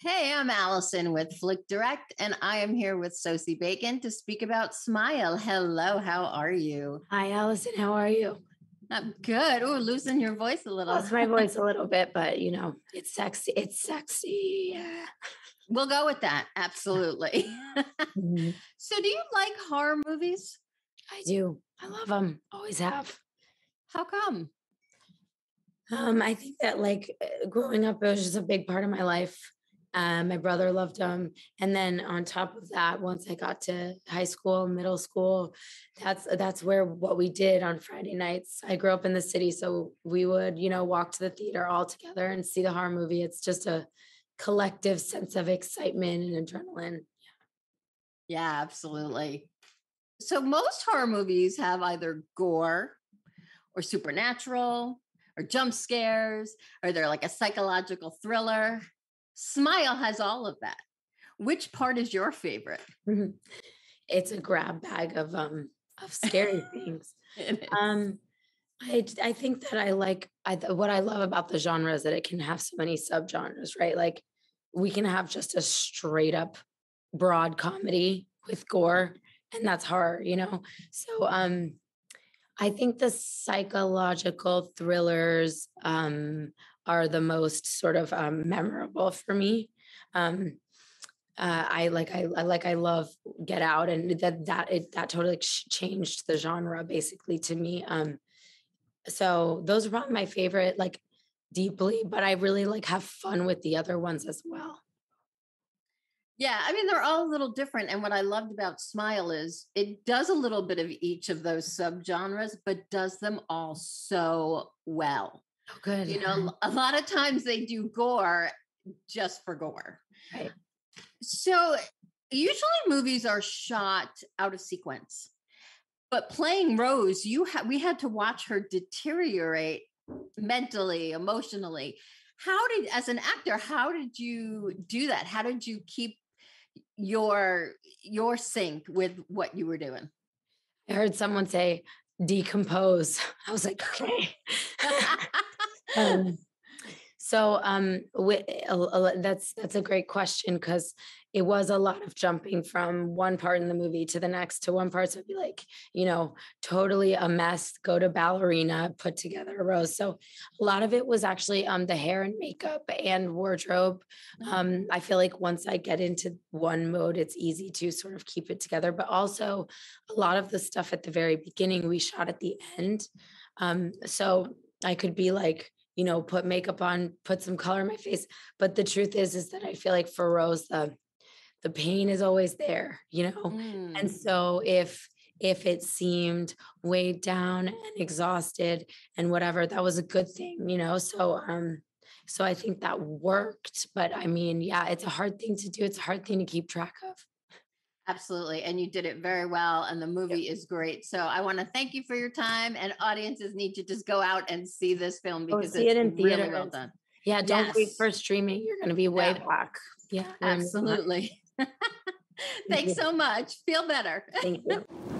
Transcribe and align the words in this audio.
Hey, 0.00 0.32
I'm 0.32 0.48
Allison 0.48 1.12
with 1.12 1.36
Flick 1.38 1.66
Direct, 1.66 2.14
and 2.20 2.38
I 2.40 2.58
am 2.58 2.72
here 2.72 2.96
with 2.96 3.16
Sosie 3.16 3.56
Bacon 3.56 3.98
to 4.02 4.12
speak 4.12 4.42
about 4.42 4.72
Smile. 4.72 5.36
Hello, 5.36 5.98
how 5.98 6.26
are 6.26 6.52
you? 6.52 7.02
Hi, 7.10 7.32
Allison. 7.32 7.72
How 7.76 7.94
are 7.94 8.08
you? 8.08 8.40
I'm 8.92 9.12
good. 9.20 9.64
Oh, 9.64 9.76
losing 9.78 10.20
your 10.20 10.36
voice 10.36 10.66
a 10.66 10.70
little. 10.70 10.94
Lost 10.94 11.10
my 11.10 11.26
voice 11.38 11.56
a 11.56 11.64
little 11.64 11.88
bit, 11.88 12.12
but 12.14 12.38
you 12.38 12.52
know, 12.52 12.76
it's 12.94 13.12
sexy. 13.12 13.52
It's 13.56 13.82
sexy. 13.82 14.70
Yeah. 14.74 15.06
We'll 15.68 15.88
go 15.88 16.06
with 16.06 16.20
that. 16.20 16.46
Absolutely. 16.54 17.52
mm-hmm. 17.76 18.50
So, 18.76 19.02
do 19.02 19.08
you 19.08 19.20
like 19.34 19.52
horror 19.68 19.96
movies? 20.06 20.60
I 21.10 21.24
do. 21.26 21.58
I 21.82 21.88
love 21.88 22.06
them. 22.06 22.40
Always 22.52 22.78
have. 22.78 23.18
How 23.92 24.04
come? 24.04 24.50
Um, 25.90 26.22
I 26.22 26.34
think 26.34 26.54
that 26.60 26.78
like 26.78 27.16
uh, 27.20 27.48
growing 27.48 27.84
up, 27.84 28.00
it 28.00 28.06
was 28.06 28.22
just 28.22 28.36
a 28.36 28.42
big 28.42 28.68
part 28.68 28.84
of 28.84 28.90
my 28.90 29.02
life. 29.02 29.36
Um, 29.94 30.28
my 30.28 30.36
brother 30.36 30.70
loved 30.70 30.96
them, 30.96 31.32
and 31.60 31.74
then 31.74 32.00
on 32.00 32.24
top 32.24 32.56
of 32.56 32.68
that, 32.70 33.00
once 33.00 33.26
I 33.30 33.34
got 33.34 33.62
to 33.62 33.94
high 34.06 34.24
school, 34.24 34.68
middle 34.68 34.98
school, 34.98 35.54
that's 36.02 36.26
that's 36.36 36.62
where 36.62 36.84
what 36.84 37.16
we 37.16 37.30
did 37.30 37.62
on 37.62 37.80
Friday 37.80 38.14
nights. 38.14 38.60
I 38.68 38.76
grew 38.76 38.90
up 38.90 39.06
in 39.06 39.14
the 39.14 39.22
city, 39.22 39.50
so 39.50 39.92
we 40.04 40.26
would 40.26 40.58
you 40.58 40.68
know 40.68 40.84
walk 40.84 41.12
to 41.12 41.20
the 41.20 41.30
theater 41.30 41.66
all 41.66 41.86
together 41.86 42.26
and 42.26 42.44
see 42.44 42.62
the 42.62 42.72
horror 42.72 42.90
movie. 42.90 43.22
It's 43.22 43.40
just 43.40 43.66
a 43.66 43.86
collective 44.38 45.00
sense 45.00 45.36
of 45.36 45.48
excitement 45.48 46.24
and 46.24 46.46
adrenaline. 46.46 47.00
Yeah, 48.28 48.40
yeah 48.40 48.62
absolutely. 48.62 49.48
So 50.20 50.40
most 50.40 50.84
horror 50.86 51.06
movies 51.06 51.56
have 51.58 51.82
either 51.82 52.24
gore 52.36 52.92
or 53.74 53.82
supernatural 53.82 55.00
or 55.36 55.44
jump 55.44 55.72
scares, 55.72 56.52
or 56.82 56.92
they're 56.92 57.08
like 57.08 57.24
a 57.24 57.28
psychological 57.28 58.16
thriller. 58.22 58.80
Smile 59.40 59.94
has 59.94 60.18
all 60.18 60.48
of 60.48 60.56
that. 60.62 60.78
Which 61.36 61.70
part 61.70 61.96
is 61.96 62.12
your 62.12 62.32
favorite? 62.32 62.80
Mm-hmm. 63.08 63.30
It's 64.08 64.32
a 64.32 64.40
grab 64.40 64.82
bag 64.82 65.16
of 65.16 65.32
um 65.32 65.70
of 66.02 66.12
scary 66.12 66.60
things. 66.72 67.14
Um 67.80 68.18
I 68.82 69.04
I 69.22 69.32
think 69.32 69.60
that 69.60 69.78
I 69.78 69.92
like 69.92 70.28
I 70.44 70.56
what 70.56 70.90
I 70.90 70.98
love 70.98 71.20
about 71.20 71.46
the 71.46 71.60
genre 71.60 71.94
is 71.94 72.02
that 72.02 72.14
it 72.14 72.24
can 72.24 72.40
have 72.40 72.60
so 72.60 72.74
many 72.76 72.96
subgenres, 72.96 73.78
right? 73.78 73.96
Like 73.96 74.20
we 74.74 74.90
can 74.90 75.04
have 75.04 75.30
just 75.30 75.54
a 75.54 75.60
straight 75.60 76.34
up 76.34 76.56
broad 77.14 77.56
comedy 77.56 78.26
with 78.48 78.68
gore 78.68 79.14
and 79.54 79.64
that's 79.64 79.84
horror, 79.84 80.20
you 80.20 80.34
know. 80.34 80.62
So 80.90 81.28
um 81.28 81.74
I 82.58 82.70
think 82.70 82.98
the 82.98 83.10
psychological 83.10 84.72
thrillers 84.76 85.68
um, 85.84 86.52
are 86.88 87.06
the 87.06 87.20
most 87.20 87.78
sort 87.78 87.96
of 87.96 88.12
um, 88.12 88.48
memorable 88.48 89.10
for 89.10 89.34
me. 89.34 89.70
Um, 90.14 90.54
uh, 91.36 91.66
I 91.68 91.88
like 91.88 92.12
I, 92.12 92.24
like 92.24 92.66
I 92.66 92.74
love 92.74 93.08
Get 93.44 93.62
Out, 93.62 93.88
and 93.88 94.18
that 94.18 94.46
that 94.46 94.72
it 94.72 94.92
that 94.92 95.08
totally 95.10 95.36
changed 95.36 96.26
the 96.26 96.36
genre 96.36 96.82
basically 96.82 97.38
to 97.40 97.54
me. 97.54 97.84
Um, 97.86 98.18
so 99.06 99.62
those 99.64 99.86
are 99.86 99.90
probably 99.90 100.14
my 100.14 100.26
favorite, 100.26 100.78
like 100.78 100.98
deeply, 101.52 102.02
but 102.04 102.24
I 102.24 102.32
really 102.32 102.64
like 102.64 102.86
have 102.86 103.04
fun 103.04 103.44
with 103.44 103.62
the 103.62 103.76
other 103.76 103.98
ones 103.98 104.26
as 104.26 104.42
well. 104.44 104.80
Yeah, 106.38 106.58
I 106.60 106.72
mean, 106.72 106.86
they're 106.86 107.02
all 107.02 107.26
a 107.26 107.30
little 107.30 107.50
different. 107.50 107.90
And 107.90 108.00
what 108.00 108.12
I 108.12 108.20
loved 108.20 108.52
about 108.52 108.80
Smile 108.80 109.32
is 109.32 109.66
it 109.74 110.04
does 110.04 110.28
a 110.28 110.34
little 110.34 110.62
bit 110.62 110.78
of 110.78 110.88
each 110.88 111.30
of 111.30 111.42
those 111.42 111.68
subgenres, 111.76 112.56
but 112.64 112.88
does 112.90 113.18
them 113.18 113.40
all 113.48 113.74
so 113.74 114.70
well. 114.86 115.42
Oh, 115.70 115.78
good. 115.82 116.08
You 116.08 116.20
know, 116.20 116.54
a 116.62 116.70
lot 116.70 116.98
of 116.98 117.06
times 117.06 117.44
they 117.44 117.64
do 117.64 117.90
gore 117.94 118.50
just 119.08 119.44
for 119.44 119.54
gore. 119.54 120.00
Right. 120.34 120.52
So 121.22 121.76
usually 122.30 122.70
movies 122.86 123.26
are 123.26 123.42
shot 123.42 124.10
out 124.38 124.54
of 124.54 124.60
sequence. 124.60 125.30
But 126.10 126.30
playing 126.30 126.76
Rose, 126.76 127.26
you 127.26 127.44
had 127.44 127.68
we 127.68 127.78
had 127.78 127.98
to 128.00 128.08
watch 128.08 128.48
her 128.48 128.60
deteriorate 128.60 129.82
mentally, 130.38 131.12
emotionally. 131.12 131.98
How 132.38 132.68
did 132.68 132.86
as 132.86 133.08
an 133.08 133.18
actor, 133.18 133.58
how 133.58 133.92
did 133.92 134.18
you 134.18 134.72
do 134.86 135.08
that? 135.08 135.26
How 135.26 135.42
did 135.42 135.66
you 135.66 135.80
keep 135.86 136.16
your 136.96 137.72
your 138.02 138.36
sync 138.36 138.84
with 138.88 139.12
what 139.28 139.54
you 139.54 139.66
were 139.66 139.76
doing? 139.76 140.08
I 140.88 140.94
heard 140.94 141.14
someone 141.14 141.46
say 141.46 141.84
decompose. 142.24 143.20
I 143.46 143.52
was 143.52 143.64
like, 143.66 143.82
okay. 144.00 144.30
um, 145.96 146.38
so 147.18 147.60
um, 147.62 148.00
that's 149.16 149.52
that's 149.54 149.74
a 149.74 149.82
great 149.82 150.08
question 150.08 150.54
because 150.54 150.94
it 151.34 151.42
was 151.42 151.68
a 151.68 151.78
lot 151.78 152.02
of 152.02 152.14
jumping 152.14 152.62
from 152.62 153.14
one 153.14 153.36
part 153.36 153.60
in 153.60 153.68
the 153.68 153.74
movie 153.74 154.06
to 154.06 154.18
the 154.18 154.28
next 154.28 154.60
to 154.60 154.72
one 154.72 154.90
part. 154.90 155.10
So 155.10 155.18
it'd 155.18 155.28
be 155.28 155.34
like, 155.34 155.62
you 155.92 156.06
know, 156.06 156.34
totally 156.62 157.14
a 157.14 157.28
mess, 157.28 157.74
go 157.84 157.98
to 157.98 158.08
ballerina, 158.08 158.94
put 158.98 159.16
together 159.16 159.54
a 159.60 159.64
rose. 159.64 159.94
So 159.94 160.18
a 160.58 160.64
lot 160.64 160.82
of 160.82 160.94
it 160.94 161.06
was 161.06 161.24
actually 161.24 161.66
um, 161.66 161.84
the 161.84 161.96
hair 161.96 162.22
and 162.22 162.34
makeup 162.38 162.90
and 163.04 163.34
wardrobe. 163.34 164.02
Mm-hmm. 164.42 164.54
Um, 164.54 164.86
I 164.90 165.00
feel 165.00 165.18
like 165.18 165.38
once 165.38 165.66
I 165.66 165.76
get 165.76 166.00
into 166.00 166.36
one 166.50 166.90
mode, 166.90 167.18
it's 167.18 167.36
easy 167.36 167.70
to 167.72 167.92
sort 167.92 168.14
of 168.14 168.24
keep 168.24 168.50
it 168.50 168.60
together. 168.60 168.90
But 168.90 169.08
also 169.08 169.68
a 170.10 170.18
lot 170.18 170.38
of 170.38 170.48
the 170.48 170.58
stuff 170.58 170.94
at 170.94 171.02
the 171.02 171.10
very 171.10 171.36
beginning, 171.36 171.88
we 171.88 171.98
shot 171.98 172.30
at 172.30 172.40
the 172.40 172.56
end. 172.78 173.06
Um, 173.58 173.92
so 174.06 174.54
I 174.84 174.94
could 174.94 175.14
be 175.14 175.30
like, 175.30 175.70
you 175.96 176.04
know, 176.04 176.22
put 176.22 176.44
makeup 176.44 176.80
on, 176.80 177.14
put 177.24 177.42
some 177.42 177.56
color 177.56 177.80
in 177.80 177.88
my 177.88 177.96
face. 177.96 178.26
But 178.58 178.74
the 178.74 178.84
truth 178.84 179.16
is, 179.16 179.34
is 179.34 179.50
that 179.50 179.64
I 179.64 179.74
feel 179.74 179.92
like 179.92 180.08
for 180.08 180.30
Rose, 180.30 180.68
the 180.68 180.94
the 181.62 181.70
pain 181.70 182.08
is 182.08 182.22
always 182.22 182.56
there, 182.56 183.00
you 183.10 183.24
know? 183.24 183.42
Mm. 183.50 183.98
And 183.98 184.10
so 184.10 184.62
if 184.64 185.08
if 185.40 185.66
it 185.66 185.82
seemed 185.82 186.54
weighed 186.82 187.20
down 187.20 187.68
and 187.68 187.76
exhausted 187.96 188.88
and 189.16 189.30
whatever, 189.30 189.66
that 189.66 189.82
was 189.82 189.98
a 189.98 190.02
good 190.02 190.28
thing, 190.30 190.68
you 190.68 190.78
know? 190.78 190.98
So 190.98 191.34
um 191.34 191.82
so 192.28 192.44
I 192.44 192.54
think 192.54 192.80
that 192.80 193.00
worked. 193.00 193.88
But 193.94 194.16
I 194.16 194.26
mean, 194.26 194.60
yeah, 194.60 194.86
it's 194.88 195.04
a 195.04 195.10
hard 195.10 195.40
thing 195.40 195.56
to 195.56 195.68
do. 195.68 195.84
It's 195.84 195.98
a 195.98 196.02
hard 196.02 196.24
thing 196.24 196.38
to 196.38 196.44
keep 196.44 196.68
track 196.68 196.94
of. 197.02 197.16
Absolutely. 198.08 198.62
And 198.62 198.80
you 198.80 198.90
did 198.90 199.04
it 199.04 199.18
very 199.18 199.46
well. 199.46 199.84
And 199.84 200.00
the 200.00 200.06
movie 200.06 200.42
yep. 200.42 200.54
is 200.54 200.64
great. 200.64 201.04
So 201.04 201.18
I 201.18 201.42
want 201.42 201.58
to 201.58 201.68
thank 201.74 201.92
you 201.92 202.02
for 202.04 202.16
your 202.16 202.30
time. 202.30 202.74
And 202.78 202.94
audiences 203.00 203.54
need 203.54 203.74
to 203.74 203.82
just 203.82 204.06
go 204.06 204.22
out 204.22 204.50
and 204.50 204.66
see 204.66 204.94
this 204.94 205.20
film 205.20 205.44
because 205.44 205.76
oh, 205.76 205.80
it's 205.80 205.94
it 205.94 206.22
really 206.22 206.48
well 206.48 206.66
done. 206.66 206.90
Yeah. 207.24 207.42
Don't 207.42 207.66
yes. 207.66 207.76
wait 207.76 207.88
for 207.96 208.10
streaming. 208.10 208.64
You're 208.66 208.78
going 208.78 208.88
to 208.88 208.94
be 208.94 209.08
way 209.08 209.36
yeah. 209.38 209.46
back. 209.46 209.74
Yeah. 210.10 210.26
Absolutely. 210.40 211.42
Thanks 212.70 212.94
so 212.94 213.12
much. 213.12 213.56
Feel 213.66 213.86
better. 213.86 214.24
Thank 214.40 214.64
you. 214.66 214.84